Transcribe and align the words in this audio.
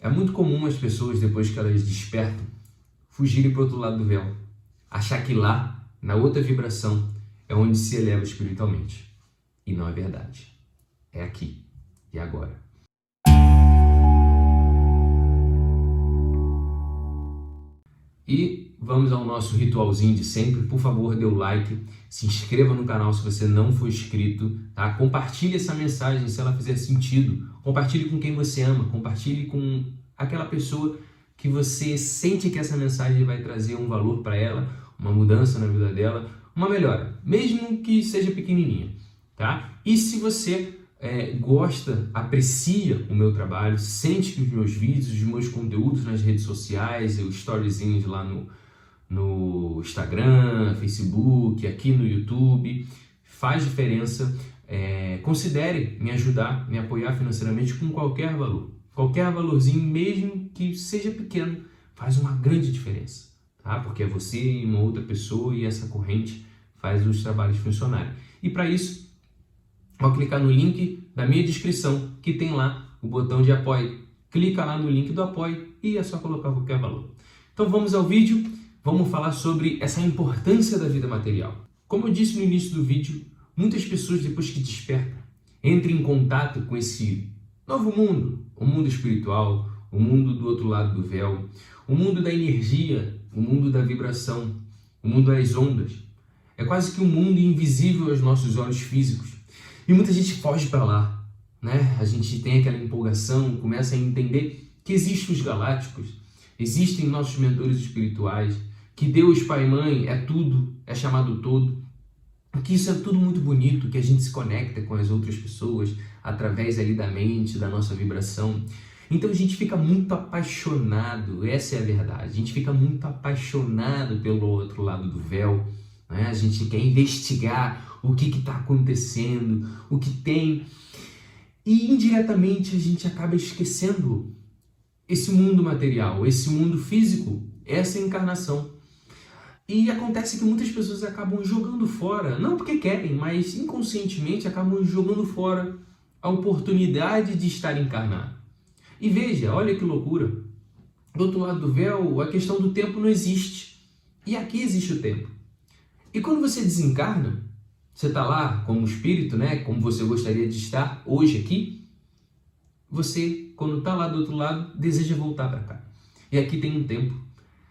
É 0.00 0.08
muito 0.08 0.32
comum 0.32 0.64
as 0.64 0.76
pessoas, 0.76 1.20
depois 1.20 1.50
que 1.50 1.58
elas 1.58 1.86
despertam, 1.86 2.46
fugirem 3.08 3.50
para 3.50 3.60
o 3.60 3.64
outro 3.64 3.78
lado 3.78 3.98
do 3.98 4.04
véu. 4.06 4.34
Achar 4.90 5.22
que 5.22 5.34
lá, 5.34 5.86
na 6.00 6.14
outra 6.14 6.42
vibração, 6.42 7.06
é 7.46 7.54
onde 7.54 7.76
se 7.76 7.96
eleva 7.96 8.22
espiritualmente. 8.22 9.14
E 9.66 9.74
não 9.74 9.86
é 9.86 9.92
verdade. 9.92 10.58
É 11.12 11.22
aqui 11.22 11.66
e 12.12 12.18
agora. 12.18 12.69
E 18.30 18.76
vamos 18.78 19.10
ao 19.10 19.24
nosso 19.24 19.56
ritualzinho 19.56 20.14
de 20.14 20.22
sempre. 20.22 20.62
Por 20.62 20.78
favor, 20.78 21.16
dê 21.16 21.24
o 21.24 21.34
like, 21.34 21.76
se 22.08 22.26
inscreva 22.26 22.72
no 22.72 22.84
canal 22.84 23.12
se 23.12 23.24
você 23.24 23.44
não 23.44 23.72
for 23.72 23.88
inscrito, 23.88 24.56
tá? 24.72 24.94
Compartilhe 24.94 25.56
essa 25.56 25.74
mensagem 25.74 26.28
se 26.28 26.40
ela 26.40 26.56
fizer 26.56 26.76
sentido. 26.76 27.44
Compartilhe 27.60 28.08
com 28.08 28.20
quem 28.20 28.32
você 28.32 28.62
ama, 28.62 28.84
compartilhe 28.84 29.46
com 29.46 29.82
aquela 30.16 30.44
pessoa 30.44 30.96
que 31.36 31.48
você 31.48 31.98
sente 31.98 32.50
que 32.50 32.58
essa 32.60 32.76
mensagem 32.76 33.24
vai 33.24 33.42
trazer 33.42 33.74
um 33.74 33.88
valor 33.88 34.22
para 34.22 34.36
ela, 34.36 34.68
uma 34.96 35.10
mudança 35.10 35.58
na 35.58 35.66
vida 35.66 35.92
dela, 35.92 36.30
uma 36.54 36.68
melhora, 36.68 37.18
mesmo 37.24 37.78
que 37.78 38.00
seja 38.00 38.30
pequenininha, 38.30 38.94
tá? 39.34 39.72
E 39.84 39.96
se 39.96 40.20
você 40.20 40.78
é, 41.00 41.32
gosta, 41.32 42.10
aprecia 42.12 43.06
o 43.08 43.14
meu 43.14 43.32
trabalho, 43.32 43.78
sente 43.78 44.32
que 44.32 44.42
os 44.42 44.48
meus 44.50 44.72
vídeos, 44.72 45.08
os 45.08 45.22
meus 45.22 45.48
conteúdos 45.48 46.04
nas 46.04 46.20
redes 46.20 46.44
sociais, 46.44 47.18
os 47.18 47.36
storyzinhos 47.36 48.04
lá 48.04 48.22
no, 48.22 48.48
no 49.08 49.80
Instagram, 49.80 50.74
Facebook, 50.74 51.66
aqui 51.66 51.90
no 51.90 52.06
YouTube, 52.06 52.86
faz 53.24 53.64
diferença, 53.64 54.38
é, 54.68 55.18
considere 55.22 55.96
me 55.98 56.10
ajudar, 56.10 56.68
me 56.68 56.78
apoiar 56.78 57.14
financeiramente 57.16 57.74
com 57.74 57.88
qualquer 57.88 58.36
valor. 58.36 58.70
Qualquer 58.94 59.32
valorzinho, 59.32 59.82
mesmo 59.82 60.50
que 60.52 60.74
seja 60.74 61.10
pequeno, 61.10 61.64
faz 61.94 62.18
uma 62.18 62.32
grande 62.32 62.70
diferença, 62.70 63.30
tá? 63.62 63.80
Porque 63.80 64.02
é 64.02 64.06
você 64.06 64.38
e 64.38 64.66
uma 64.66 64.80
outra 64.80 65.02
pessoa 65.02 65.54
e 65.54 65.64
essa 65.64 65.86
corrente 65.86 66.44
faz 66.76 67.06
os 67.06 67.22
trabalhos 67.22 67.56
funcionarem. 67.56 68.12
E 68.42 68.50
para 68.50 68.68
isso, 68.68 68.99
ao 70.00 70.14
clicar 70.14 70.42
no 70.42 70.50
link 70.50 71.04
da 71.14 71.26
minha 71.26 71.44
descrição, 71.44 72.12
que 72.22 72.32
tem 72.32 72.52
lá 72.52 72.96
o 73.02 73.06
botão 73.06 73.42
de 73.42 73.52
apoio. 73.52 74.00
Clica 74.30 74.64
lá 74.64 74.78
no 74.78 74.88
link 74.88 75.12
do 75.12 75.22
apoio 75.22 75.68
e 75.82 75.96
é 75.98 76.02
só 76.02 76.18
colocar 76.18 76.50
qualquer 76.50 76.78
valor. 76.78 77.10
Então 77.52 77.68
vamos 77.68 77.94
ao 77.94 78.04
vídeo, 78.04 78.44
vamos 78.82 79.10
falar 79.10 79.32
sobre 79.32 79.78
essa 79.80 80.00
importância 80.00 80.78
da 80.78 80.88
vida 80.88 81.06
material. 81.06 81.68
Como 81.86 82.08
eu 82.08 82.12
disse 82.12 82.36
no 82.36 82.44
início 82.44 82.74
do 82.74 82.82
vídeo, 82.82 83.24
muitas 83.56 83.84
pessoas 83.84 84.22
depois 84.22 84.50
que 84.50 84.60
despertam, 84.60 85.18
entram 85.62 85.92
em 85.92 86.02
contato 86.02 86.62
com 86.62 86.76
esse 86.76 87.28
novo 87.66 87.94
mundo, 87.94 88.46
o 88.56 88.64
mundo 88.64 88.88
espiritual, 88.88 89.68
o 89.92 90.00
mundo 90.00 90.34
do 90.34 90.46
outro 90.46 90.68
lado 90.68 90.94
do 90.94 91.06
véu, 91.06 91.48
o 91.86 91.94
mundo 91.94 92.22
da 92.22 92.32
energia, 92.32 93.20
o 93.34 93.40
mundo 93.40 93.70
da 93.70 93.82
vibração, 93.82 94.54
o 95.02 95.08
mundo 95.08 95.32
das 95.32 95.54
ondas. 95.56 95.92
É 96.56 96.64
quase 96.64 96.94
que 96.94 97.00
um 97.00 97.08
mundo 97.08 97.38
invisível 97.38 98.10
aos 98.10 98.20
nossos 98.20 98.56
olhos 98.56 98.80
físicos 98.80 99.39
e 99.90 99.92
muita 99.92 100.12
gente 100.12 100.34
foge 100.34 100.68
para 100.68 100.84
lá, 100.84 101.24
né? 101.60 101.96
A 101.98 102.04
gente 102.04 102.38
tem 102.38 102.60
aquela 102.60 102.78
empolgação, 102.78 103.56
começa 103.56 103.96
a 103.96 103.98
entender 103.98 104.72
que 104.84 104.92
existem 104.92 105.34
os 105.34 105.42
galácticos, 105.42 106.10
existem 106.56 107.08
nossos 107.08 107.36
mentores 107.40 107.78
espirituais, 107.78 108.56
que 108.94 109.06
Deus, 109.06 109.42
Pai 109.42 109.64
e 109.64 109.68
Mãe 109.68 110.06
é 110.06 110.16
tudo, 110.18 110.76
é 110.86 110.94
chamado 110.94 111.38
todo, 111.38 111.82
que 112.62 112.74
isso 112.74 112.88
é 112.88 112.94
tudo 112.94 113.18
muito 113.18 113.40
bonito, 113.40 113.90
que 113.90 113.98
a 113.98 114.02
gente 114.02 114.22
se 114.22 114.30
conecta 114.30 114.80
com 114.82 114.94
as 114.94 115.10
outras 115.10 115.34
pessoas 115.34 115.96
através 116.22 116.78
ali 116.78 116.94
da 116.94 117.08
mente, 117.08 117.58
da 117.58 117.68
nossa 117.68 117.92
vibração. 117.92 118.62
Então 119.10 119.28
a 119.28 119.34
gente 119.34 119.56
fica 119.56 119.76
muito 119.76 120.14
apaixonado, 120.14 121.44
essa 121.44 121.74
é 121.74 121.78
a 121.80 121.84
verdade. 121.84 122.30
A 122.30 122.32
gente 122.32 122.52
fica 122.52 122.72
muito 122.72 123.04
apaixonado 123.04 124.20
pelo 124.20 124.46
outro 124.46 124.82
lado 124.82 125.10
do 125.10 125.18
véu. 125.18 125.66
Né? 126.08 126.28
A 126.28 126.32
gente 126.32 126.66
quer 126.66 126.78
investigar 126.78 127.89
o 128.02 128.14
que 128.14 128.30
está 128.30 128.56
acontecendo, 128.56 129.68
o 129.88 129.98
que 129.98 130.10
tem. 130.10 130.64
E 131.64 131.90
indiretamente 131.92 132.74
a 132.74 132.78
gente 132.78 133.06
acaba 133.06 133.36
esquecendo 133.36 134.34
esse 135.08 135.30
mundo 135.30 135.62
material, 135.62 136.26
esse 136.26 136.48
mundo 136.48 136.78
físico, 136.78 137.42
essa 137.66 137.98
encarnação. 137.98 138.70
E 139.68 139.90
acontece 139.90 140.38
que 140.38 140.44
muitas 140.44 140.68
pessoas 140.70 141.04
acabam 141.04 141.44
jogando 141.44 141.86
fora, 141.86 142.38
não 142.38 142.56
porque 142.56 142.78
querem, 142.78 143.14
mas 143.14 143.54
inconscientemente 143.54 144.48
acabam 144.48 144.84
jogando 144.84 145.24
fora 145.24 145.78
a 146.20 146.28
oportunidade 146.28 147.36
de 147.36 147.46
estar 147.46 147.80
encarnado. 147.80 148.34
E 149.00 149.08
veja, 149.08 149.54
olha 149.54 149.74
que 149.74 149.84
loucura. 149.84 150.44
Do 151.14 151.24
outro 151.24 151.40
lado 151.40 151.60
do 151.60 151.72
véu, 151.72 152.20
a 152.20 152.28
questão 152.28 152.60
do 152.60 152.72
tempo 152.72 153.00
não 153.00 153.08
existe. 153.08 153.80
E 154.26 154.36
aqui 154.36 154.60
existe 154.60 154.92
o 154.92 155.00
tempo. 155.00 155.30
E 156.12 156.20
quando 156.20 156.40
você 156.40 156.60
desencarna, 156.60 157.49
você 157.94 158.06
está 158.06 158.24
lá 158.24 158.62
como 158.66 158.86
espírito, 158.86 159.36
né? 159.36 159.56
Como 159.56 159.80
você 159.80 160.04
gostaria 160.04 160.48
de 160.48 160.56
estar 160.56 161.02
hoje 161.04 161.38
aqui. 161.38 161.84
Você, 162.90 163.52
quando 163.56 163.78
está 163.78 163.94
lá 163.94 164.08
do 164.08 164.18
outro 164.18 164.34
lado, 164.34 164.76
deseja 164.78 165.14
voltar 165.14 165.48
para 165.48 165.60
cá. 165.60 165.84
E 166.32 166.38
aqui 166.38 166.58
tem 166.58 166.76
um 166.76 166.84
tempo. 166.84 167.14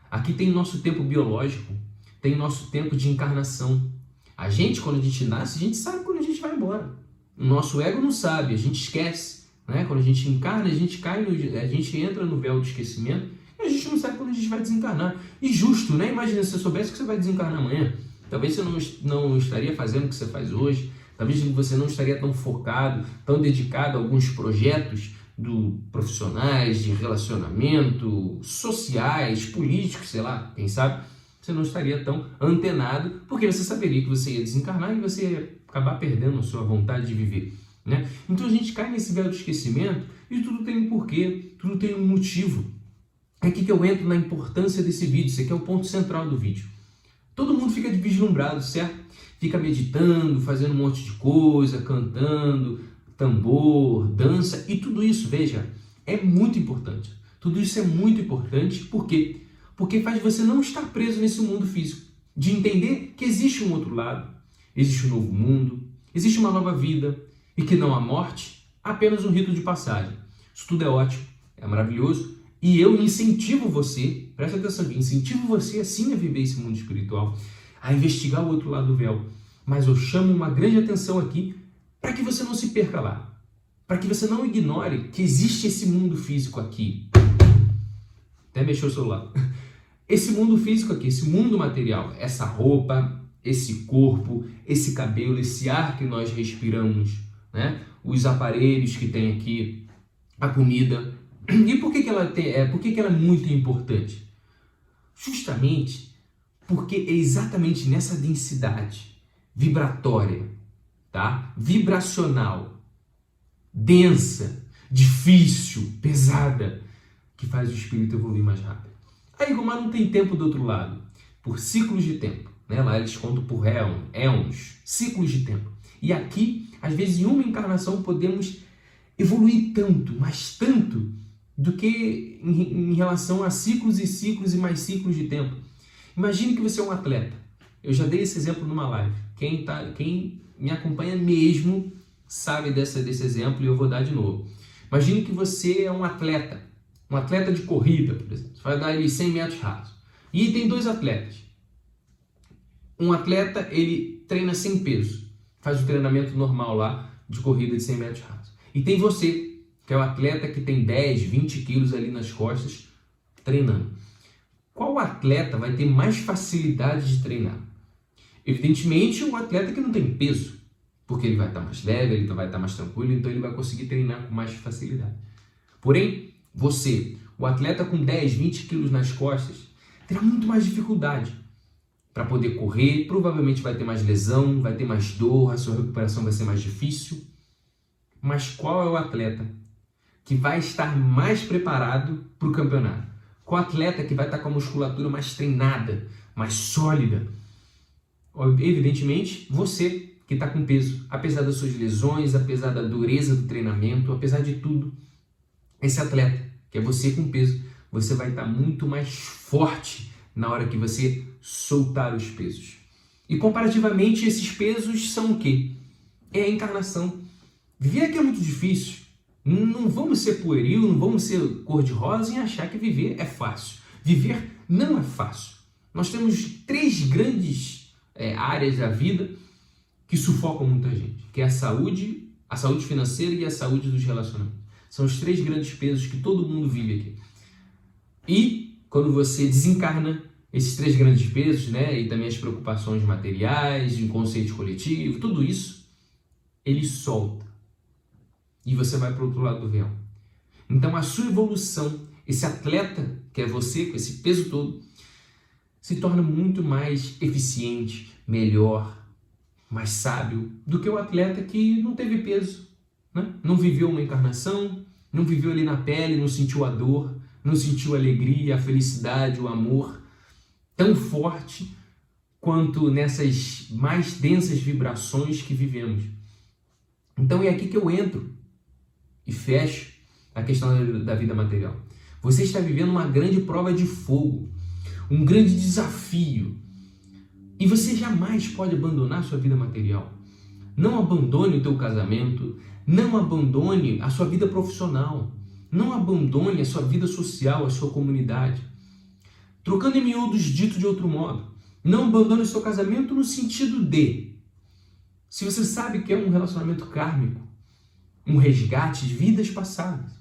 Aqui 0.09 0.33
tem 0.33 0.49
o 0.49 0.53
nosso 0.53 0.79
tempo 0.79 1.03
biológico, 1.03 1.73
tem 2.21 2.35
nosso 2.35 2.71
tempo 2.71 2.95
de 2.95 3.09
encarnação. 3.09 3.91
A 4.37 4.49
gente, 4.49 4.81
quando 4.81 4.99
a 4.99 5.01
gente 5.01 5.25
nasce, 5.25 5.57
a 5.57 5.61
gente 5.61 5.77
sabe 5.77 6.03
quando 6.03 6.19
a 6.19 6.23
gente 6.23 6.39
vai 6.39 6.55
embora. 6.55 6.95
O 7.37 7.43
nosso 7.43 7.81
ego 7.81 8.01
não 8.01 8.11
sabe, 8.11 8.53
a 8.53 8.57
gente 8.57 8.81
esquece. 8.83 9.43
Né? 9.67 9.85
Quando 9.85 9.99
a 9.99 10.03
gente 10.03 10.27
encarna, 10.27 10.65
a 10.65 10.73
gente 10.73 10.97
cai, 10.97 11.21
no, 11.21 11.29
a 11.29 11.67
gente 11.67 11.97
entra 11.97 12.25
no 12.25 12.39
véu 12.39 12.59
do 12.59 12.65
esquecimento 12.65 13.29
e 13.59 13.63
a 13.63 13.69
gente 13.69 13.87
não 13.87 13.97
sabe 13.97 14.17
quando 14.17 14.29
a 14.29 14.33
gente 14.33 14.47
vai 14.47 14.59
desencarnar. 14.59 15.15
E 15.41 15.53
justo, 15.53 15.93
né? 15.93 16.11
Imagina 16.11 16.43
se 16.43 16.51
você 16.51 16.59
soubesse 16.59 16.91
que 16.91 16.97
você 16.97 17.03
vai 17.03 17.17
desencarnar 17.17 17.59
amanhã. 17.59 17.93
Talvez 18.29 18.55
você 18.55 18.63
não, 18.63 18.77
não 19.03 19.37
estaria 19.37 19.75
fazendo 19.75 20.05
o 20.05 20.09
que 20.09 20.15
você 20.15 20.27
faz 20.27 20.51
hoje, 20.51 20.91
talvez 21.17 21.41
você 21.41 21.75
não 21.75 21.87
estaria 21.87 22.19
tão 22.19 22.33
focado, 22.33 23.05
tão 23.25 23.41
dedicado 23.41 23.97
a 23.97 24.01
alguns 24.01 24.29
projetos 24.29 25.11
do 25.37 25.79
profissionais, 25.91 26.83
de 26.83 26.91
relacionamento, 26.91 28.39
sociais, 28.41 29.45
políticos, 29.45 30.09
sei 30.09 30.21
lá, 30.21 30.51
quem 30.55 30.67
sabe, 30.67 31.03
você 31.41 31.53
não 31.53 31.61
estaria 31.61 32.03
tão 32.03 32.25
antenado, 32.39 33.21
porque 33.27 33.49
você 33.49 33.63
saberia 33.63 34.01
que 34.01 34.09
você 34.09 34.31
ia 34.31 34.39
desencarnar 34.39 34.95
e 34.95 34.99
você 34.99 35.29
ia 35.29 35.59
acabar 35.67 35.95
perdendo 35.95 36.39
a 36.39 36.43
sua 36.43 36.63
vontade 36.63 37.07
de 37.07 37.13
viver. 37.13 37.53
Né? 37.85 38.07
Então 38.29 38.45
a 38.45 38.49
gente 38.49 38.73
cai 38.73 38.91
nesse 38.91 39.13
véu 39.13 39.29
esquecimento 39.29 40.05
e 40.29 40.41
tudo 40.41 40.63
tem 40.63 40.77
um 40.77 40.89
porquê, 40.89 41.53
tudo 41.57 41.77
tem 41.77 41.95
um 41.95 42.05
motivo. 42.05 42.65
É 43.41 43.47
aqui 43.47 43.63
que 43.63 43.71
eu 43.71 43.83
entro 43.85 44.07
na 44.07 44.15
importância 44.15 44.83
desse 44.83 45.05
vídeo, 45.05 45.27
esse 45.27 45.43
aqui 45.43 45.51
é 45.51 45.55
o 45.55 45.61
ponto 45.61 45.87
central 45.87 46.29
do 46.29 46.37
vídeo. 46.37 46.67
Todo 47.39 47.53
mundo 47.53 47.71
fica 47.71 47.89
vislumbrado, 47.89 48.61
certo? 48.61 48.99
Fica 49.39 49.57
meditando, 49.57 50.41
fazendo 50.41 50.73
um 50.73 50.77
monte 50.77 51.05
de 51.05 51.13
coisa, 51.13 51.81
cantando, 51.81 52.81
tambor, 53.15 54.09
dança 54.09 54.65
e 54.67 54.75
tudo 54.75 55.01
isso, 55.01 55.29
veja, 55.29 55.65
é 56.05 56.21
muito 56.21 56.59
importante. 56.59 57.13
Tudo 57.39 57.57
isso 57.57 57.79
é 57.79 57.81
muito 57.81 58.19
importante, 58.19 58.83
por 58.83 59.07
quê? 59.07 59.43
Porque 59.77 60.01
faz 60.01 60.21
você 60.21 60.43
não 60.43 60.59
estar 60.59 60.81
preso 60.91 61.21
nesse 61.21 61.39
mundo 61.39 61.65
físico, 61.65 62.01
de 62.35 62.51
entender 62.51 63.13
que 63.15 63.23
existe 63.23 63.63
um 63.63 63.71
outro 63.71 63.95
lado, 63.95 64.27
existe 64.75 65.07
um 65.07 65.11
novo 65.11 65.31
mundo, 65.31 65.79
existe 66.13 66.39
uma 66.39 66.51
nova 66.51 66.75
vida 66.75 67.17
e 67.55 67.61
que 67.61 67.77
não 67.77 67.95
há 67.95 68.01
morte, 68.01 68.65
apenas 68.83 69.23
um 69.23 69.31
rito 69.31 69.53
de 69.53 69.61
passagem. 69.61 70.11
Isso 70.53 70.67
tudo 70.67 70.83
é 70.83 70.89
ótimo, 70.89 71.23
é 71.55 71.65
maravilhoso, 71.65 72.35
e 72.61 72.79
eu 72.79 73.01
incentivo 73.01 73.69
você, 73.69 74.27
presta 74.35 74.57
atenção 74.57 74.85
aqui, 74.85 74.97
incentivo 74.97 75.47
você 75.47 75.79
assim 75.79 76.11
a 76.13 76.15
viver 76.15 76.41
esse 76.41 76.59
mundo 76.59 76.75
espiritual, 76.75 77.37
a 77.81 77.93
investigar 77.93 78.43
o 78.43 78.49
outro 78.49 78.69
lado 78.69 78.87
do 78.87 78.97
véu. 78.97 79.25
Mas 79.65 79.87
eu 79.87 79.95
chamo 79.95 80.33
uma 80.33 80.49
grande 80.49 80.77
atenção 80.77 81.19
aqui 81.19 81.55
para 82.01 82.11
que 82.13 82.21
você 82.21 82.43
não 82.43 82.53
se 82.53 82.69
perca 82.69 82.99
lá. 82.99 83.33
Para 83.87 83.97
que 83.97 84.07
você 84.07 84.27
não 84.27 84.45
ignore 84.45 85.09
que 85.09 85.21
existe 85.21 85.67
esse 85.67 85.85
mundo 85.85 86.17
físico 86.17 86.59
aqui. 86.59 87.09
Até 88.51 88.63
mexeu 88.63 88.89
o 88.89 88.91
celular. 88.91 89.31
Esse 90.07 90.31
mundo 90.31 90.57
físico 90.57 90.91
aqui, 90.91 91.05
esse 91.05 91.29
mundo 91.29 91.55
material, 91.55 92.11
essa 92.17 92.43
roupa, 92.43 93.21
esse 93.43 93.83
corpo, 93.85 94.43
esse 94.65 94.93
cabelo, 94.93 95.37
esse 95.37 95.69
ar 95.69 95.99
que 95.99 96.03
nós 96.03 96.31
respiramos, 96.31 97.19
né? 97.53 97.83
os 98.03 98.25
aparelhos 98.25 98.97
que 98.97 99.07
tem 99.07 99.33
aqui, 99.33 99.85
a 100.39 100.49
comida, 100.49 101.13
e 101.51 101.77
por 101.77 101.91
que, 101.91 102.03
que, 102.03 102.09
ela, 102.09 102.25
tem, 102.27 102.47
é, 102.47 102.65
por 102.65 102.79
que, 102.79 102.91
que 102.91 102.99
ela 102.99 103.09
é 103.09 103.17
muito 103.17 103.51
importante? 103.51 104.27
Justamente 105.15 106.15
porque 106.67 106.95
é 106.95 107.11
exatamente 107.11 107.89
nessa 107.89 108.15
densidade 108.15 109.19
vibratória, 109.55 110.45
tá? 111.11 111.51
vibracional, 111.57 112.79
densa, 113.73 114.65
difícil, 114.89 115.93
pesada, 116.01 116.83
que 117.35 117.45
faz 117.45 117.69
o 117.69 117.73
espírito 117.73 118.15
evoluir 118.15 118.43
mais 118.43 118.59
rápido. 118.61 118.93
Aí, 119.39 119.55
como 119.55 119.73
não 119.73 119.89
tem 119.89 120.11
tempo 120.11 120.35
do 120.35 120.45
outro 120.45 120.63
lado, 120.63 121.01
por 121.41 121.57
ciclos 121.57 122.03
de 122.03 122.17
tempo, 122.17 122.51
né? 122.67 122.81
lá 122.81 122.99
eles 122.99 123.15
contam 123.17 123.43
por 123.43 123.65
éons, 123.65 124.77
ciclos 124.85 125.31
de 125.31 125.45
tempo. 125.45 125.71
E 126.01 126.13
aqui, 126.13 126.69
às 126.81 126.93
vezes, 126.93 127.19
em 127.19 127.25
uma 127.25 127.43
encarnação, 127.43 128.01
podemos 128.03 128.59
evoluir 129.17 129.73
tanto, 129.73 130.15
mas 130.19 130.55
tanto, 130.57 131.11
do 131.59 131.73
que 131.73 132.39
em, 132.41 132.91
em 132.91 132.93
relação 132.93 133.43
a 133.43 133.49
ciclos 133.49 133.99
e 133.99 134.07
ciclos 134.07 134.53
e 134.53 134.57
mais 134.57 134.79
ciclos 134.79 135.13
de 135.13 135.25
tempo. 135.25 135.57
Imagine 136.15 136.55
que 136.55 136.61
você 136.61 136.79
é 136.79 136.83
um 136.83 136.91
atleta. 136.91 137.35
Eu 137.83 137.93
já 137.93 138.05
dei 138.05 138.21
esse 138.21 138.37
exemplo 138.37 138.65
numa 138.65 138.87
live. 138.87 139.13
Quem, 139.35 139.65
tá, 139.65 139.91
quem 139.91 140.41
me 140.57 140.71
acompanha 140.71 141.17
mesmo 141.17 141.91
sabe 142.25 142.71
dessa, 142.71 143.03
desse 143.03 143.23
exemplo 143.23 143.61
e 143.61 143.65
eu 143.65 143.75
vou 143.75 143.89
dar 143.89 144.03
de 144.03 144.15
novo. 144.15 144.47
Imagine 144.89 145.23
que 145.23 145.33
você 145.33 145.83
é 145.83 145.91
um 145.91 146.01
atleta, 146.01 146.61
um 147.11 147.17
atleta 147.17 147.51
de 147.51 147.63
corrida, 147.63 148.13
por 148.13 148.31
exemplo. 148.31 148.55
Você 148.55 148.63
vai 148.63 148.79
dar 148.79 148.87
ali 148.87 149.09
100 149.09 149.29
metros 149.29 149.59
rasos. 149.59 149.93
E 150.31 150.53
tem 150.53 150.65
dois 150.65 150.87
atletas. 150.87 151.43
Um 152.97 153.11
atleta, 153.11 153.67
ele 153.69 154.23
treina 154.29 154.53
sem 154.53 154.79
peso, 154.79 155.27
faz 155.59 155.81
o 155.81 155.85
treinamento 155.85 156.37
normal 156.37 156.77
lá 156.77 157.11
de 157.27 157.41
corrida 157.41 157.75
de 157.75 157.83
100 157.83 157.97
metros 157.97 158.23
rasos. 158.23 158.53
E 158.73 158.81
tem 158.81 158.97
você, 158.97 159.48
que 159.89 159.93
é 159.95 159.97
o 159.97 160.03
atleta 160.03 160.47
que 160.47 160.61
tem 160.61 160.85
10, 160.85 161.23
20 161.23 161.61
quilos 161.63 161.95
ali 161.95 162.11
nas 162.11 162.31
costas, 162.31 162.87
treinando. 163.43 163.89
Qual 164.71 164.99
atleta 164.99 165.57
vai 165.57 165.75
ter 165.75 165.87
mais 165.87 166.19
facilidade 166.19 167.17
de 167.17 167.23
treinar? 167.23 167.57
Evidentemente, 168.45 169.23
o 169.23 169.35
atleta 169.35 169.71
que 169.71 169.81
não 169.81 169.91
tem 169.91 170.13
peso, 170.13 170.59
porque 171.07 171.25
ele 171.25 171.37
vai 171.37 171.47
estar 171.47 171.61
mais 171.61 171.83
leve, 171.83 172.13
ele 172.13 172.27
vai 172.27 172.45
estar 172.45 172.59
mais 172.59 172.75
tranquilo, 172.75 173.13
então 173.13 173.31
ele 173.31 173.39
vai 173.39 173.51
conseguir 173.51 173.87
treinar 173.87 174.27
com 174.27 174.35
mais 174.35 174.53
facilidade. 174.53 175.15
Porém, 175.81 176.35
você, 176.53 177.17
o 177.35 177.47
atleta 177.47 177.83
com 177.83 178.05
10, 178.05 178.33
20 178.33 178.67
quilos 178.67 178.91
nas 178.91 179.11
costas, 179.11 179.69
terá 180.07 180.21
muito 180.21 180.45
mais 180.45 180.65
dificuldade 180.65 181.33
para 182.13 182.25
poder 182.25 182.51
correr, 182.51 183.05
provavelmente 183.05 183.63
vai 183.63 183.73
ter 183.73 183.83
mais 183.83 184.05
lesão, 184.05 184.61
vai 184.61 184.75
ter 184.75 184.85
mais 184.85 185.13
dor, 185.13 185.51
a 185.51 185.57
sua 185.57 185.77
recuperação 185.77 186.21
vai 186.21 186.31
ser 186.31 186.43
mais 186.43 186.61
difícil. 186.61 187.25
Mas 188.21 188.51
qual 188.51 188.83
é 188.83 188.85
o 188.91 188.95
atleta 188.95 189.57
que 190.29 190.35
vai 190.35 190.59
estar 190.59 190.95
mais 190.95 191.41
preparado 191.41 192.23
para 192.37 192.47
o 192.47 192.51
campeonato? 192.51 193.07
Qual 193.43 193.59
atleta 193.59 194.03
que 194.03 194.13
vai 194.13 194.25
estar 194.25 194.37
com 194.37 194.49
a 194.49 194.51
musculatura 194.51 195.09
mais 195.09 195.33
treinada, 195.33 196.07
mais 196.35 196.53
sólida? 196.53 197.25
Evidentemente, 198.59 199.47
você 199.49 200.13
que 200.27 200.35
está 200.35 200.47
com 200.47 200.63
peso, 200.67 201.03
apesar 201.09 201.41
das 201.41 201.55
suas 201.55 201.75
lesões, 201.75 202.35
apesar 202.35 202.69
da 202.69 202.83
dureza 202.83 203.35
do 203.35 203.47
treinamento, 203.47 204.11
apesar 204.11 204.41
de 204.41 204.57
tudo, 204.57 204.93
esse 205.81 205.99
atleta, 205.99 206.47
que 206.69 206.77
é 206.77 206.81
você 206.81 207.09
com 207.13 207.31
peso, 207.31 207.63
você 207.91 208.13
vai 208.13 208.29
estar 208.29 208.45
muito 208.45 208.85
mais 208.85 209.09
forte 209.09 210.11
na 210.35 210.47
hora 210.47 210.67
que 210.67 210.77
você 210.77 211.25
soltar 211.41 212.15
os 212.15 212.29
pesos. 212.29 212.77
E 213.27 213.35
comparativamente, 213.35 214.27
esses 214.27 214.51
pesos 214.51 215.11
são 215.11 215.31
o 215.31 215.39
quê? 215.39 215.71
É 216.31 216.43
a 216.43 216.49
encarnação. 216.51 217.19
Viver 217.79 218.01
aqui 218.03 218.19
é 218.19 218.21
muito 218.21 218.39
difícil. 218.39 218.98
Não 219.57 219.89
vamos 219.89 220.19
ser 220.19 220.35
pueril, 220.35 220.81
não 220.81 220.99
vamos 220.99 221.23
ser 221.23 221.39
cor-de-rosa 221.63 222.33
e 222.33 222.37
achar 222.37 222.69
que 222.69 222.77
viver 222.77 223.15
é 223.19 223.25
fácil. 223.25 223.79
Viver 224.03 224.51
não 224.67 224.99
é 224.99 225.03
fácil. 225.03 225.57
Nós 225.93 226.11
temos 226.11 226.43
três 226.67 227.07
grandes 227.07 227.93
é, 228.13 228.35
áreas 228.35 228.77
da 228.77 228.89
vida 228.89 229.29
que 230.07 230.17
sufocam 230.17 230.67
muita 230.67 230.89
gente, 230.89 231.23
que 231.33 231.41
é 231.41 231.45
a 231.45 231.49
saúde, 231.49 232.29
a 232.47 232.55
saúde 232.55 232.85
financeira 232.85 233.33
e 233.33 233.45
a 233.45 233.51
saúde 233.51 233.89
dos 233.89 234.03
relacionamentos. 234.03 234.59
São 234.89 235.05
os 235.05 235.19
três 235.19 235.39
grandes 235.39 235.73
pesos 235.73 236.07
que 236.07 236.17
todo 236.17 236.47
mundo 236.47 236.67
vive 236.67 236.99
aqui. 236.99 237.15
E 238.27 238.79
quando 238.89 239.11
você 239.11 239.45
desencarna 239.45 240.23
esses 240.51 240.75
três 240.75 240.95
grandes 240.95 241.31
pesos, 241.31 241.69
né, 241.69 241.99
e 241.99 242.07
também 242.07 242.27
as 242.27 242.37
preocupações 242.37 243.03
materiais, 243.03 243.97
de 243.97 244.05
inconsciente 244.05 244.51
coletivo, 244.53 245.19
tudo 245.19 245.43
isso, 245.43 245.87
ele 246.65 246.85
solta. 246.85 247.48
E 248.65 248.75
você 248.75 248.97
vai 248.97 249.13
para 249.13 249.23
o 249.23 249.27
outro 249.27 249.41
lado 249.41 249.61
do 249.61 249.69
véu. 249.69 249.89
Então 250.69 250.95
a 250.95 251.01
sua 251.01 251.27
evolução, 251.27 252.07
esse 252.27 252.45
atleta 252.45 253.19
que 253.33 253.41
é 253.41 253.45
você, 253.45 253.87
com 253.87 253.95
esse 253.95 254.17
peso 254.17 254.49
todo, 254.49 254.81
se 255.81 255.95
torna 255.95 256.21
muito 256.21 256.63
mais 256.63 257.15
eficiente, 257.21 258.11
melhor, 258.27 258.97
mais 259.69 259.89
sábio 259.89 260.51
do 260.65 260.79
que 260.79 260.89
o 260.89 260.97
atleta 260.97 261.43
que 261.43 261.81
não 261.81 261.95
teve 261.95 262.19
peso, 262.19 262.67
né? 263.13 263.33
não 263.43 263.55
viveu 263.55 263.89
uma 263.89 264.01
encarnação, 264.01 264.85
não 265.11 265.23
viveu 265.23 265.51
ali 265.51 265.63
na 265.63 265.77
pele, 265.77 266.17
não 266.17 266.27
sentiu 266.27 266.65
a 266.65 266.69
dor, 266.69 267.15
não 267.43 267.55
sentiu 267.55 267.95
a 267.95 267.97
alegria, 267.97 268.55
a 268.55 268.59
felicidade, 268.59 269.39
o 269.39 269.47
amor 269.47 270.01
tão 270.75 270.95
forte 270.95 271.75
quanto 272.39 272.89
nessas 272.89 273.67
mais 273.71 274.13
densas 274.13 274.59
vibrações 274.59 275.41
que 275.41 275.53
vivemos. 275.53 276.03
Então 277.17 277.43
é 277.43 277.49
aqui 277.49 277.67
que 277.67 277.77
eu 277.77 277.89
entro 277.91 278.33
e 279.29 279.31
fecho 279.31 279.93
a 280.33 280.43
questão 280.43 280.69
da 281.03 281.15
vida 281.15 281.33
material. 281.33 281.75
Você 282.21 282.43
está 282.43 282.59
vivendo 282.59 282.89
uma 282.89 283.05
grande 283.05 283.41
prova 283.41 283.71
de 283.71 283.85
fogo, 283.85 284.49
um 285.09 285.23
grande 285.23 285.55
desafio. 285.55 286.57
E 287.59 287.67
você 287.67 287.95
jamais 287.95 288.47
pode 288.47 288.75
abandonar 288.75 289.23
sua 289.23 289.37
vida 289.37 289.55
material. 289.55 290.13
Não 290.75 290.99
abandone 290.99 291.57
o 291.57 291.61
teu 291.61 291.77
casamento, 291.77 292.57
não 292.85 293.17
abandone 293.17 294.01
a 294.01 294.09
sua 294.09 294.25
vida 294.25 294.47
profissional, 294.47 295.31
não 295.71 295.93
abandone 295.93 296.61
a 296.61 296.65
sua 296.65 296.81
vida 296.81 297.05
social, 297.05 297.65
a 297.65 297.69
sua 297.69 297.91
comunidade. 297.91 298.61
Trocando 299.63 299.97
em 299.97 300.03
miúdos, 300.03 300.43
dito 300.43 300.79
de 300.79 300.87
outro 300.87 301.07
modo, 301.07 301.51
não 301.83 302.07
abandone 302.07 302.41
o 302.41 302.45
seu 302.45 302.61
casamento 302.61 303.13
no 303.13 303.23
sentido 303.23 303.83
de, 303.83 304.35
se 305.29 305.45
você 305.45 305.63
sabe 305.63 306.01
que 306.01 306.13
é 306.13 306.17
um 306.17 306.29
relacionamento 306.29 306.87
kármico, 306.87 307.48
um 308.29 308.37
resgate 308.37 309.07
de 309.07 309.13
vidas 309.13 309.49
passadas, 309.49 310.11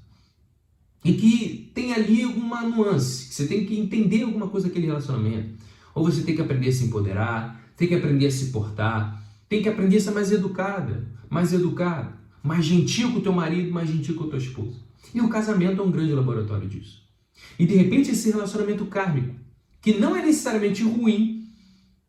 e 1.05 1.13
que 1.13 1.71
tem 1.75 1.93
ali 1.93 2.23
alguma 2.23 2.63
nuance, 2.63 3.29
que 3.29 3.35
você 3.35 3.47
tem 3.47 3.65
que 3.65 3.79
entender 3.79 4.23
alguma 4.23 4.49
coisa 4.49 4.67
daquele 4.69 4.87
relacionamento, 4.87 5.59
ou 5.95 6.05
você 6.05 6.23
tem 6.23 6.35
que 6.35 6.43
aprender 6.43 6.69
a 6.69 6.73
se 6.73 6.85
empoderar, 6.85 7.73
tem 7.77 7.89
que 7.89 7.95
aprender 7.95 8.27
a 8.27 8.31
se 8.31 8.47
portar, 8.47 9.23
tem 9.49 9.63
que 9.63 9.69
aprender 9.69 9.97
a 9.97 10.01
ser 10.01 10.11
mais 10.11 10.33
educada, 10.33 11.09
mais 11.31 11.53
educado, 11.53 12.13
mais 12.43 12.65
gentil 12.65 13.13
com 13.13 13.19
o 13.19 13.23
teu 13.23 13.33
marido, 13.33 13.73
mais 13.73 13.89
gentil 13.89 14.15
com 14.15 14.25
a 14.25 14.29
tua 14.29 14.39
esposa. 14.39 14.77
E 15.15 15.21
o 15.21 15.29
casamento 15.29 15.81
é 15.81 15.85
um 15.85 15.91
grande 15.91 16.13
laboratório 16.13 16.69
disso. 16.69 17.03
E 17.59 17.67
de 17.67 17.75
repente 17.75 18.11
esse 18.11 18.31
relacionamento 18.31 18.85
kármico, 18.87 19.35
que 19.81 19.95
não 19.95 20.17
é 20.17 20.23
necessariamente 20.23 20.83
ruim, 20.83 21.49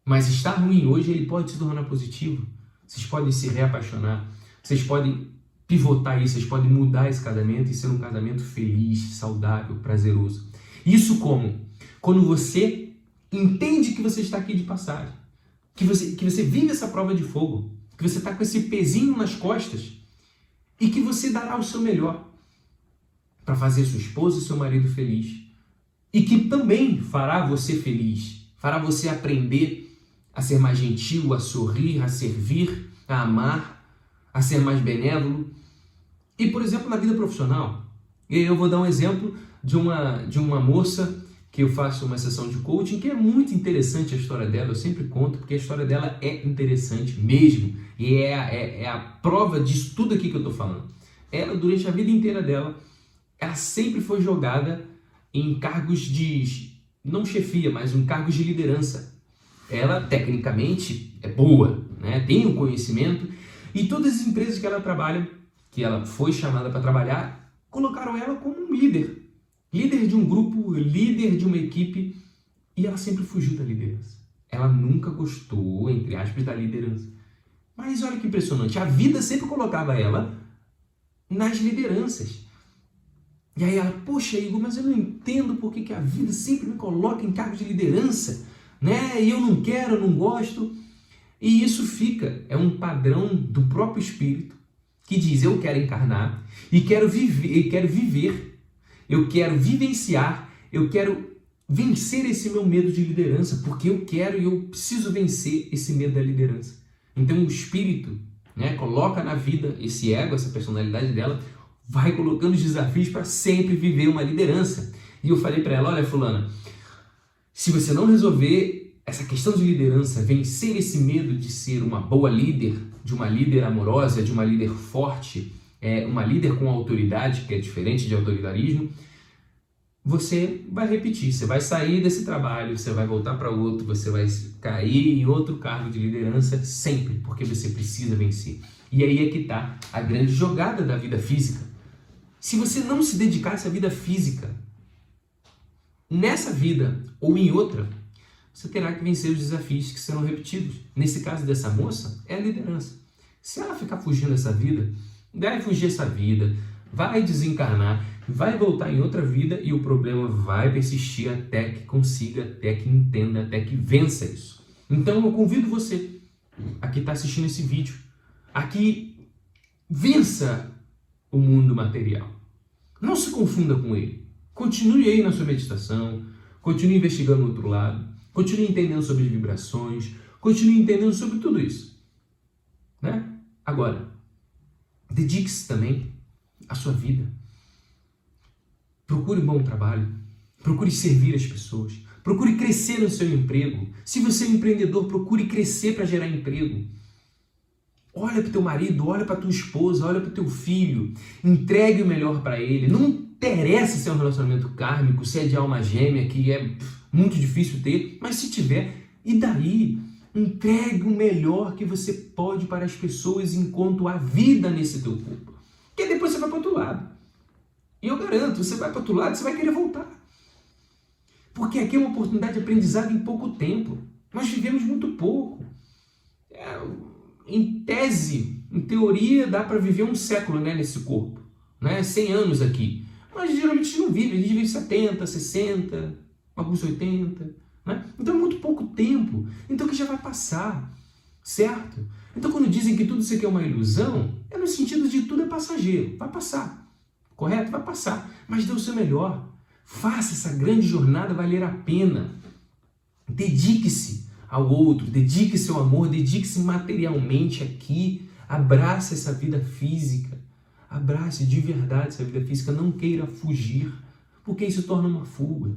mas 0.03 0.27
está 0.27 0.51
ruim 0.51 0.85
hoje, 0.87 1.11
ele 1.11 1.25
pode 1.25 1.51
se 1.51 1.59
tornar 1.59 1.83
positivo. 1.83 2.45
Vocês 2.85 3.05
podem 3.05 3.31
se 3.31 3.47
reapaixonar, 3.49 4.27
vocês 4.63 4.83
podem 4.83 5.27
pivotar 5.69 6.19
isso, 6.19 6.33
vocês 6.33 6.45
podem 6.45 6.67
mudar 6.67 7.07
esse 7.07 7.23
casamento 7.23 7.69
e 7.69 7.75
ser 7.75 7.85
um 7.85 7.99
casamento 7.99 8.43
feliz, 8.43 9.17
saudável, 9.17 9.75
prazeroso. 9.75 10.47
Isso 10.83 11.19
como? 11.19 11.61
Quando 12.01 12.25
você 12.25 12.93
entende 13.31 13.91
que 13.91 14.01
você 14.01 14.21
está 14.21 14.39
aqui 14.39 14.55
de 14.55 14.63
passagem, 14.63 15.13
que 15.75 15.85
você, 15.85 16.15
que 16.15 16.25
você 16.25 16.41
vive 16.41 16.71
essa 16.71 16.87
prova 16.87 17.13
de 17.13 17.21
fogo, 17.21 17.71
que 17.95 18.01
você 18.01 18.17
está 18.17 18.33
com 18.33 18.41
esse 18.41 18.61
pezinho 18.61 19.15
nas 19.15 19.35
costas 19.35 19.93
e 20.81 20.89
que 20.89 21.01
você 21.01 21.29
dará 21.29 21.55
o 21.55 21.63
seu 21.63 21.81
melhor 21.81 22.27
para 23.45 23.55
fazer 23.55 23.85
sua 23.85 23.99
esposa 23.99 24.39
e 24.39 24.41
seu 24.41 24.57
marido 24.57 24.89
feliz. 24.89 25.39
E 26.11 26.23
que 26.23 26.45
também 26.45 26.99
fará 26.99 27.45
você 27.45 27.75
feliz, 27.75 28.47
fará 28.57 28.79
você 28.79 29.07
aprender 29.07 29.95
a 30.33 30.41
ser 30.41 30.57
mais 30.57 30.79
gentil, 30.79 31.31
a 31.31 31.39
sorrir, 31.39 32.01
a 32.01 32.07
servir, 32.07 32.89
a 33.07 33.21
amar, 33.21 33.78
a 34.39 34.41
ser 34.41 34.59
mais 34.59 34.79
benévolo. 34.79 35.49
E, 36.37 36.47
por 36.47 36.61
exemplo, 36.61 36.89
na 36.89 36.95
vida 36.95 37.13
profissional, 37.13 37.85
eu 38.29 38.55
vou 38.55 38.69
dar 38.69 38.79
um 38.79 38.85
exemplo 38.85 39.35
de 39.61 39.75
uma, 39.75 40.23
de 40.23 40.39
uma 40.39 40.61
moça 40.61 41.25
que 41.51 41.61
eu 41.61 41.69
faço 41.69 42.05
uma 42.05 42.17
sessão 42.17 42.47
de 42.47 42.57
coaching, 42.57 42.99
que 42.99 43.09
é 43.09 43.13
muito 43.13 43.53
interessante 43.53 44.13
a 44.13 44.17
história 44.17 44.47
dela, 44.47 44.69
eu 44.69 44.75
sempre 44.75 45.05
conto, 45.05 45.39
porque 45.39 45.55
a 45.55 45.57
história 45.57 45.85
dela 45.85 46.17
é 46.21 46.47
interessante 46.47 47.19
mesmo, 47.19 47.75
e 47.97 48.15
é, 48.15 48.31
é, 48.31 48.83
é 48.83 48.87
a 48.87 48.97
prova 48.97 49.59
disso 49.59 49.93
tudo 49.93 50.13
aqui 50.13 50.29
que 50.29 50.35
eu 50.35 50.41
estou 50.41 50.53
falando. 50.53 50.87
Ela, 51.31 51.55
durante 51.55 51.85
a 51.87 51.91
vida 51.91 52.09
inteira 52.09 52.41
dela, 52.41 52.79
ela 53.37 53.55
sempre 53.55 53.99
foi 53.99 54.21
jogada 54.21 54.85
em 55.33 55.59
cargos 55.59 56.01
de, 56.01 56.71
não 57.03 57.25
chefia, 57.25 57.69
mas 57.69 57.93
em 57.93 58.05
cargos 58.05 58.35
de 58.35 58.43
liderança. 58.43 59.19
Ela, 59.69 60.01
tecnicamente, 60.01 61.17
é 61.21 61.27
boa, 61.27 61.83
né? 61.99 62.21
tem 62.21 62.45
o 62.45 62.51
um 62.51 62.55
conhecimento, 62.55 63.27
e 63.73 63.87
todas 63.87 64.21
as 64.21 64.27
empresas 64.27 64.59
que 64.59 64.65
ela 64.65 64.81
trabalha, 64.81 65.29
que 65.71 65.83
ela 65.83 66.05
foi 66.05 66.31
chamada 66.31 66.69
para 66.69 66.81
trabalhar, 66.81 67.53
colocaram 67.69 68.17
ela 68.17 68.35
como 68.35 68.55
um 68.59 68.73
líder. 68.73 69.29
Líder 69.71 70.07
de 70.07 70.15
um 70.15 70.27
grupo, 70.27 70.73
líder 70.73 71.37
de 71.37 71.45
uma 71.45 71.57
equipe, 71.57 72.15
e 72.75 72.87
ela 72.87 72.97
sempre 72.97 73.23
fugiu 73.23 73.57
da 73.57 73.63
liderança. 73.63 74.17
Ela 74.51 74.67
nunca 74.67 75.11
gostou, 75.11 75.89
entre 75.89 76.15
aspas, 76.15 76.43
da 76.43 76.55
liderança. 76.55 77.07
Mas 77.75 78.03
olha 78.03 78.17
que 78.17 78.27
impressionante, 78.27 78.79
a 78.79 78.85
vida 78.85 79.21
sempre 79.21 79.47
colocava 79.47 79.93
ela 79.93 80.37
nas 81.29 81.59
lideranças. 81.59 82.39
E 83.55 83.63
aí 83.63 83.77
ela, 83.77 83.91
poxa, 84.05 84.39
Igor, 84.39 84.59
mas 84.59 84.77
eu 84.77 84.83
não 84.83 84.93
entendo 84.93 85.55
por 85.55 85.71
que, 85.71 85.83
que 85.83 85.93
a 85.93 85.99
vida 85.99 86.31
sempre 86.31 86.67
me 86.67 86.75
coloca 86.75 87.25
em 87.25 87.31
cargos 87.31 87.59
de 87.59 87.65
liderança, 87.65 88.47
né? 88.81 89.21
E 89.21 89.29
eu 89.29 89.39
não 89.39 89.61
quero, 89.61 89.95
eu 89.95 90.01
não 90.01 90.13
gosto. 90.13 90.75
E 91.41 91.63
isso 91.63 91.85
fica, 91.85 92.43
é 92.49 92.57
um 92.57 92.77
padrão 92.77 93.35
do 93.35 93.63
próprio 93.63 94.01
espírito 94.01 94.55
que 95.07 95.19
diz: 95.19 95.43
eu 95.43 95.59
quero 95.59 95.79
encarnar 95.79 96.43
e 96.71 96.81
quero 96.81 97.07
viver, 97.07 97.57
e 97.57 97.69
quero 97.69 97.87
viver 97.87 98.49
eu 99.09 99.27
quero 99.27 99.57
vivenciar, 99.57 100.53
eu 100.71 100.87
quero 100.87 101.31
vencer 101.67 102.25
esse 102.25 102.51
meu 102.51 102.63
medo 102.63 102.91
de 102.91 103.03
liderança, 103.03 103.63
porque 103.65 103.89
eu 103.89 104.05
quero 104.05 104.39
e 104.39 104.43
eu 104.43 104.61
preciso 104.69 105.11
vencer 105.11 105.67
esse 105.71 105.93
medo 105.93 106.13
da 106.13 106.21
liderança. 106.21 106.77
Então 107.17 107.39
o 107.39 107.47
espírito 107.47 108.19
né, 108.55 108.75
coloca 108.75 109.23
na 109.23 109.33
vida 109.33 109.75
esse 109.79 110.13
ego, 110.13 110.35
essa 110.35 110.51
personalidade 110.51 111.11
dela, 111.13 111.41
vai 111.87 112.15
colocando 112.15 112.53
os 112.53 112.61
desafios 112.61 113.09
para 113.09 113.25
sempre 113.25 113.75
viver 113.75 114.07
uma 114.07 114.21
liderança. 114.21 114.93
E 115.23 115.29
eu 115.29 115.37
falei 115.37 115.63
para 115.63 115.73
ela, 115.73 115.89
olha 115.89 116.05
fulana, 116.05 116.47
se 117.51 117.71
você 117.71 117.93
não 117.93 118.05
resolver 118.05 118.88
essa 119.09 119.25
questão 119.25 119.53
de 119.53 119.63
liderança, 119.63 120.21
vencer 120.21 120.77
esse 120.77 120.99
medo 120.99 121.35
de 121.35 121.51
ser 121.51 121.81
uma 121.81 121.99
boa 121.99 122.29
líder, 122.29 122.77
de 123.03 123.13
uma 123.13 123.27
líder 123.27 123.63
amorosa, 123.63 124.21
de 124.21 124.31
uma 124.31 124.45
líder 124.45 124.69
forte, 124.69 125.51
é, 125.81 126.05
uma 126.05 126.23
líder 126.23 126.55
com 126.57 126.69
autoridade, 126.69 127.41
que 127.41 127.53
é 127.53 127.59
diferente 127.59 128.07
de 128.07 128.13
autoritarismo, 128.13 128.89
você 130.03 130.61
vai 130.71 130.87
repetir, 130.87 131.33
você 131.33 131.45
vai 131.45 131.59
sair 131.59 132.01
desse 132.01 132.23
trabalho, 132.23 132.77
você 132.77 132.91
vai 132.91 133.05
voltar 133.05 133.35
para 133.35 133.49
outro, 133.49 133.85
você 133.85 134.09
vai 134.09 134.25
cair 134.61 135.19
em 135.19 135.25
outro 135.25 135.57
cargo 135.57 135.89
de 135.89 135.99
liderança 135.99 136.63
sempre, 136.63 137.15
porque 137.15 137.43
você 137.43 137.69
precisa 137.69 138.15
vencer. 138.15 138.61
E 138.91 139.03
aí 139.03 139.27
é 139.27 139.29
que 139.29 139.39
está 139.39 139.77
a 139.91 140.01
grande 140.01 140.31
jogada 140.31 140.83
da 140.83 140.97
vida 140.97 141.17
física. 141.19 141.59
Se 142.39 142.55
você 142.55 142.79
não 142.79 143.03
se 143.03 143.17
dedicasse 143.17 143.67
à 143.67 143.69
vida 143.69 143.91
física, 143.91 144.49
nessa 146.09 146.51
vida 146.51 147.03
ou 147.19 147.37
em 147.37 147.51
outra, 147.51 147.87
você 148.59 148.67
terá 148.67 148.91
que 148.91 149.01
vencer 149.01 149.31
os 149.31 149.37
desafios 149.37 149.93
que 149.93 149.99
serão 150.01 150.25
repetidos. 150.25 150.81
Nesse 150.93 151.21
caso 151.21 151.45
dessa 151.45 151.69
moça, 151.69 152.21
é 152.25 152.35
a 152.35 152.39
liderança. 152.41 152.99
Se 153.41 153.61
ela 153.61 153.73
ficar 153.73 153.99
fugindo 153.99 154.31
dessa 154.31 154.51
vida, 154.51 154.93
vai 155.33 155.61
fugir 155.61 155.87
dessa 155.87 156.05
vida, 156.05 156.53
vai 156.91 157.23
desencarnar, 157.23 158.05
vai 158.27 158.57
voltar 158.57 158.91
em 158.91 158.99
outra 158.99 159.21
vida 159.25 159.61
e 159.61 159.71
o 159.71 159.79
problema 159.79 160.27
vai 160.27 160.73
persistir 160.73 161.31
até 161.31 161.69
que 161.69 161.85
consiga, 161.85 162.43
até 162.43 162.75
que 162.75 162.89
entenda, 162.89 163.43
até 163.43 163.61
que 163.61 163.77
vença 163.77 164.25
isso. 164.25 164.61
Então 164.89 165.25
eu 165.25 165.31
convido 165.31 165.69
você, 165.69 166.19
aqui 166.81 166.99
está 166.99 167.13
assistindo 167.13 167.45
esse 167.45 167.61
vídeo, 167.61 167.95
a 168.53 168.63
que 168.63 169.29
vença 169.89 170.69
o 171.31 171.37
mundo 171.37 171.73
material. 171.73 172.29
Não 172.99 173.15
se 173.15 173.31
confunda 173.31 173.73
com 173.75 173.95
ele. 173.95 174.27
Continue 174.53 175.07
aí 175.07 175.23
na 175.23 175.31
sua 175.31 175.45
meditação, 175.45 176.25
continue 176.61 176.97
investigando 176.97 177.43
o 177.43 177.47
outro 177.47 177.69
lado, 177.69 178.18
continue 178.39 178.69
entendendo 178.69 179.01
sobre 179.01 179.25
vibrações, 179.25 180.15
continue 180.39 180.79
entendendo 180.79 181.13
sobre 181.13 181.39
tudo 181.39 181.59
isso. 181.59 182.01
Né? 183.01 183.37
Agora, 183.65 184.09
dedique-se 185.11 185.67
também 185.67 186.13
à 186.69 186.73
sua 186.73 186.93
vida. 186.93 187.27
Procure 189.05 189.41
um 189.41 189.45
bom 189.45 189.61
trabalho, 189.61 190.07
procure 190.63 190.89
servir 190.89 191.35
as 191.35 191.45
pessoas, 191.45 192.01
procure 192.23 192.55
crescer 192.55 193.01
no 193.01 193.09
seu 193.09 193.29
emprego. 193.29 193.89
Se 194.05 194.21
você 194.21 194.45
é 194.45 194.47
um 194.47 194.53
empreendedor, 194.53 195.05
procure 195.05 195.45
crescer 195.45 195.95
para 195.95 196.05
gerar 196.05 196.29
emprego. 196.29 196.87
Olha 198.13 198.41
para 198.41 198.47
o 198.47 198.53
teu 198.53 198.61
marido, 198.61 199.05
olha 199.05 199.25
para 199.25 199.35
tua 199.35 199.49
esposa, 199.49 200.05
olha 200.05 200.21
para 200.21 200.29
o 200.29 200.33
teu 200.33 200.49
filho, 200.49 201.13
entregue 201.43 202.03
o 202.03 202.07
melhor 202.07 202.41
para 202.41 202.57
ele. 202.57 202.87
Não 202.87 203.05
interessa 203.05 203.97
se 203.97 204.07
é 204.07 204.13
um 204.13 204.17
relacionamento 204.17 204.69
kármico, 204.69 205.25
se 205.25 205.39
é 205.39 205.45
de 205.45 205.57
alma 205.57 205.83
gêmea, 205.83 206.29
que 206.29 206.53
é 206.53 206.77
muito 207.11 207.35
difícil 207.35 207.81
ter, 207.81 208.17
mas 208.21 208.35
se 208.35 208.49
tiver, 208.49 209.09
e 209.23 209.37
daí? 209.37 209.99
Entregue 210.33 211.03
o 211.03 211.09
melhor 211.09 211.75
que 211.75 211.83
você 211.83 212.13
pode 212.13 212.67
para 212.67 212.85
as 212.85 212.93
pessoas 212.93 213.53
enquanto 213.53 214.07
há 214.07 214.15
vida 214.15 214.69
nesse 214.69 215.01
teu 215.01 215.17
corpo. 215.17 215.53
Porque 215.95 216.13
depois 216.13 216.31
você 216.31 216.39
vai 216.39 216.49
para 216.49 216.57
outro 216.57 216.73
lado. 216.73 217.09
E 218.01 218.07
eu 218.07 218.17
garanto, 218.17 218.63
você 218.63 218.75
vai 218.75 218.89
para 218.89 218.99
outro 218.99 219.15
lado, 219.15 219.35
você 219.35 219.43
vai 219.43 219.55
querer 219.55 219.71
voltar. 219.71 220.07
Porque 221.53 221.79
aqui 221.79 221.95
é 221.95 221.99
uma 221.99 222.09
oportunidade 222.09 222.53
de 222.53 222.59
aprendizado 222.59 223.11
em 223.11 223.19
pouco 223.19 223.49
tempo. 223.49 223.97
Nós 224.33 224.47
vivemos 224.47 224.83
muito 224.83 225.09
pouco. 225.13 225.65
É, 226.51 226.79
em 227.47 227.83
tese, 227.83 228.63
em 228.71 228.81
teoria, 228.81 229.47
dá 229.47 229.63
para 229.63 229.79
viver 229.79 230.03
um 230.03 230.15
século 230.15 230.59
né, 230.59 230.75
nesse 230.75 230.99
corpo. 231.01 231.41
Né? 231.81 232.03
100 232.03 232.31
anos 232.31 232.61
aqui. 232.61 233.03
Mas 233.35 233.55
geralmente 233.55 233.81
a 233.81 233.83
gente 233.83 233.99
não 233.99 234.11
vive, 234.11 234.37
a 234.37 234.41
gente 234.41 234.53
vive 234.53 234.67
70, 234.67 235.25
60, 235.25 236.17
alguns 236.59 236.83
80. 236.83 237.55
Né? 237.85 238.05
Então 238.19 238.35
é 238.35 238.37
muito 238.37 238.57
pouco 238.57 238.87
tempo. 238.87 239.47
Então 239.69 239.87
que 239.87 239.95
já 239.95 240.05
vai 240.05 240.17
passar. 240.17 240.91
Certo? 241.43 242.05
Então 242.35 242.51
quando 242.51 242.69
dizem 242.69 242.95
que 242.95 243.05
tudo 243.05 243.21
isso 243.21 243.33
aqui 243.33 243.45
é 243.45 243.49
uma 243.49 243.63
ilusão, 243.63 244.35
é 244.51 244.57
no 244.57 244.67
sentido 244.67 245.07
de 245.07 245.23
tudo 245.23 245.43
é 245.43 245.47
passageiro. 245.47 246.17
Vai 246.17 246.29
passar. 246.29 246.87
Correto? 247.35 247.71
Vai 247.71 247.83
passar. 247.83 248.29
Mas 248.47 248.65
dê 248.65 248.71
o 248.71 248.79
seu 248.79 248.93
melhor. 248.93 249.47
Faça 249.85 250.33
essa 250.33 250.55
grande 250.55 250.87
jornada 250.87 251.33
valer 251.33 251.63
a 251.63 251.69
pena. 251.69 252.35
Dedique-se 253.27 254.27
ao 254.49 254.67
outro, 254.67 255.05
dedique 255.05 255.57
seu 255.57 255.79
amor, 255.79 256.09
dedique-se 256.09 256.59
materialmente 256.59 257.63
aqui, 257.63 258.27
abrace 258.47 259.13
essa 259.13 259.31
vida 259.31 259.59
física, 259.59 260.37
abrace 260.89 261.45
de 261.45 261.59
verdade 261.59 262.07
essa 262.07 262.23
vida 262.23 262.41
física, 262.41 262.71
não 262.71 262.91
queira 262.91 263.27
fugir, 263.27 263.93
porque 264.43 264.65
isso 264.65 264.83
torna 264.83 265.07
uma 265.07 265.23
fuga. 265.23 265.75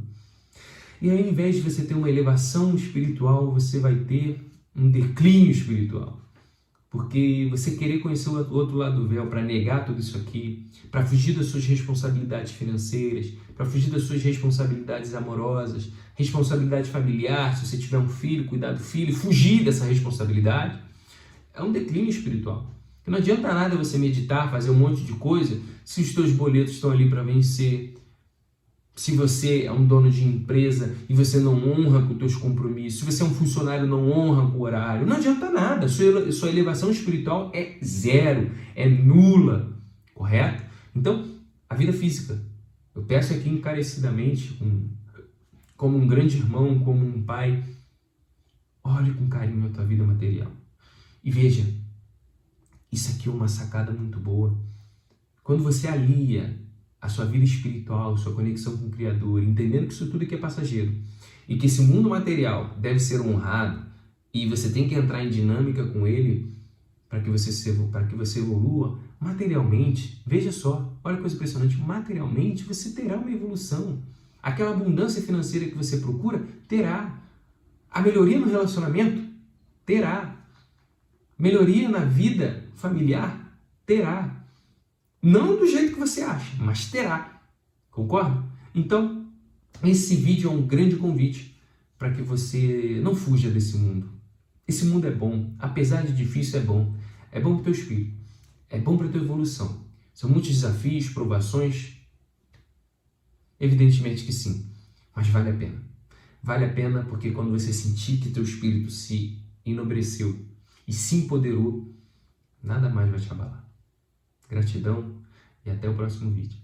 E 1.02 1.10
aí, 1.10 1.20
ao 1.20 1.30
invés 1.30 1.56
de 1.56 1.62
você 1.62 1.82
ter 1.82 1.94
uma 1.94 2.08
elevação 2.08 2.76
espiritual, 2.76 3.52
você 3.52 3.80
vai 3.80 3.96
ter 3.96 4.40
um 4.74 4.88
declínio 4.88 5.50
espiritual. 5.50 6.20
Porque 6.88 7.48
você 7.50 7.72
querer 7.72 7.98
conhecer 7.98 8.28
o 8.28 8.54
outro 8.54 8.76
lado 8.76 9.00
do 9.00 9.08
véu 9.08 9.26
para 9.26 9.42
negar 9.42 9.84
tudo 9.84 9.98
isso 9.98 10.16
aqui, 10.16 10.64
para 10.92 11.04
fugir 11.04 11.34
das 11.34 11.46
suas 11.46 11.66
responsabilidades 11.66 12.52
financeiras, 12.52 13.32
para 13.56 13.66
fugir 13.66 13.90
das 13.90 14.04
suas 14.04 14.22
responsabilidades 14.22 15.12
amorosas, 15.12 15.90
responsabilidade 16.14 16.88
familiar, 16.88 17.56
se 17.56 17.66
você 17.66 17.78
tiver 17.78 17.98
um 17.98 18.08
filho, 18.08 18.44
cuidar 18.44 18.70
do 18.70 18.80
filho, 18.80 19.12
fugir 19.12 19.64
dessa 19.64 19.84
responsabilidade, 19.84 20.78
é 21.52 21.60
um 21.64 21.72
declínio 21.72 22.10
espiritual. 22.10 22.70
Não 23.04 23.18
adianta 23.18 23.52
nada 23.52 23.74
você 23.74 23.98
meditar, 23.98 24.52
fazer 24.52 24.70
um 24.70 24.78
monte 24.78 25.02
de 25.02 25.14
coisa, 25.14 25.60
se 25.84 26.00
os 26.00 26.14
teus 26.14 26.30
boletos 26.30 26.74
estão 26.74 26.92
ali 26.92 27.10
para 27.10 27.24
vencer, 27.24 27.94
se 28.94 29.16
você 29.16 29.62
é 29.62 29.72
um 29.72 29.86
dono 29.86 30.10
de 30.10 30.22
empresa 30.24 30.94
e 31.08 31.14
você 31.14 31.38
não 31.40 31.54
honra 31.54 32.02
com 32.02 32.12
os 32.12 32.18
teus 32.18 32.36
compromissos, 32.36 33.00
se 33.00 33.06
você 33.06 33.22
é 33.22 33.26
um 33.26 33.34
funcionário 33.34 33.86
não 33.86 34.10
honra 34.10 34.50
com 34.50 34.58
o 34.58 34.62
horário, 34.62 35.06
não 35.06 35.16
adianta 35.16 35.50
nada. 35.50 35.88
Sua, 35.88 36.30
sua 36.30 36.50
elevação 36.50 36.90
espiritual 36.90 37.50
é 37.54 37.78
zero, 37.82 38.50
é 38.74 38.88
nula, 38.88 39.80
correto? 40.14 40.62
Então, 40.94 41.26
a 41.68 41.74
vida 41.74 41.92
física. 41.92 42.38
Eu 42.94 43.02
peço 43.04 43.32
aqui 43.32 43.48
encarecidamente, 43.48 44.62
um, 44.62 44.90
como 45.74 45.96
um 45.96 46.06
grande 46.06 46.36
irmão, 46.36 46.78
como 46.80 47.04
um 47.06 47.22
pai, 47.22 47.64
olhe 48.84 49.14
com 49.14 49.28
carinho 49.28 49.66
a 49.66 49.70
tua 49.70 49.84
vida 49.84 50.04
material. 50.04 50.50
E 51.24 51.30
veja, 51.30 51.64
isso 52.90 53.12
aqui 53.12 53.30
é 53.30 53.32
uma 53.32 53.48
sacada 53.48 53.90
muito 53.90 54.20
boa. 54.20 54.54
Quando 55.42 55.62
você 55.62 55.88
alia 55.88 56.61
a 57.02 57.08
sua 57.08 57.24
vida 57.24 57.44
espiritual, 57.44 58.16
sua 58.16 58.32
conexão 58.32 58.76
com 58.78 58.86
o 58.86 58.90
Criador, 58.90 59.42
entendendo 59.42 59.88
que 59.88 59.92
isso 59.92 60.08
tudo 60.08 60.22
aqui 60.22 60.36
é 60.36 60.38
passageiro 60.38 60.94
e 61.48 61.56
que 61.56 61.66
esse 61.66 61.82
mundo 61.82 62.08
material 62.08 62.76
deve 62.78 63.00
ser 63.00 63.20
honrado 63.20 63.84
e 64.32 64.46
você 64.48 64.70
tem 64.70 64.88
que 64.88 64.94
entrar 64.94 65.24
em 65.24 65.28
dinâmica 65.28 65.84
com 65.84 66.06
ele 66.06 66.56
para 67.08 67.20
que 67.20 67.28
você 67.28 67.52
se, 67.52 67.72
para 67.90 68.06
que 68.06 68.14
você 68.14 68.38
evolua 68.38 68.98
materialmente. 69.20 70.22
Veja 70.26 70.50
só, 70.50 70.96
olha 71.04 71.16
que 71.16 71.22
coisa 71.22 71.34
impressionante, 71.34 71.76
materialmente 71.76 72.64
você 72.64 72.90
terá 72.92 73.18
uma 73.18 73.30
evolução. 73.30 74.00
Aquela 74.42 74.70
abundância 74.70 75.20
financeira 75.20 75.66
que 75.66 75.76
você 75.76 75.98
procura 75.98 76.42
terá. 76.66 77.20
A 77.90 78.00
melhoria 78.00 78.38
no 78.38 78.48
relacionamento 78.48 79.28
terá. 79.84 80.36
Melhoria 81.38 81.88
na 81.88 82.00
vida 82.00 82.64
familiar 82.76 83.60
terá. 83.84 84.41
Não 85.22 85.56
do 85.56 85.66
jeito 85.68 85.94
que 85.94 86.00
você 86.00 86.22
acha, 86.22 86.56
mas 86.58 86.90
terá. 86.90 87.40
Concorda? 87.92 88.44
Então, 88.74 89.30
esse 89.84 90.16
vídeo 90.16 90.50
é 90.50 90.52
um 90.52 90.66
grande 90.66 90.96
convite 90.96 91.56
para 91.96 92.10
que 92.10 92.22
você 92.22 93.00
não 93.04 93.14
fuja 93.14 93.48
desse 93.48 93.76
mundo. 93.76 94.10
Esse 94.66 94.84
mundo 94.84 95.06
é 95.06 95.10
bom, 95.12 95.54
apesar 95.60 96.04
de 96.04 96.12
difícil, 96.12 96.58
é 96.58 96.62
bom. 96.62 96.92
É 97.30 97.40
bom 97.40 97.54
para 97.54 97.60
o 97.60 97.64
teu 97.64 97.72
espírito, 97.72 98.14
é 98.68 98.78
bom 98.78 98.98
para 98.98 99.06
a 99.06 99.10
tua 99.10 99.22
evolução. 99.22 99.86
São 100.12 100.28
muitos 100.28 100.50
desafios, 100.50 101.08
provações. 101.08 101.96
Evidentemente 103.60 104.24
que 104.24 104.32
sim, 104.32 104.70
mas 105.14 105.28
vale 105.28 105.50
a 105.50 105.54
pena. 105.54 105.80
Vale 106.42 106.64
a 106.64 106.72
pena 106.72 107.04
porque 107.04 107.30
quando 107.30 107.52
você 107.52 107.72
sentir 107.72 108.18
que 108.18 108.30
teu 108.30 108.42
espírito 108.42 108.90
se 108.90 109.38
enobreceu 109.64 110.44
e 110.86 110.92
se 110.92 111.14
empoderou, 111.14 111.94
nada 112.62 112.90
mais 112.90 113.08
vai 113.08 113.20
te 113.20 113.30
abalar. 113.30 113.61
Gratidão 114.52 115.14
e 115.64 115.70
até 115.70 115.88
o 115.88 115.94
próximo 115.94 116.30
vídeo. 116.30 116.61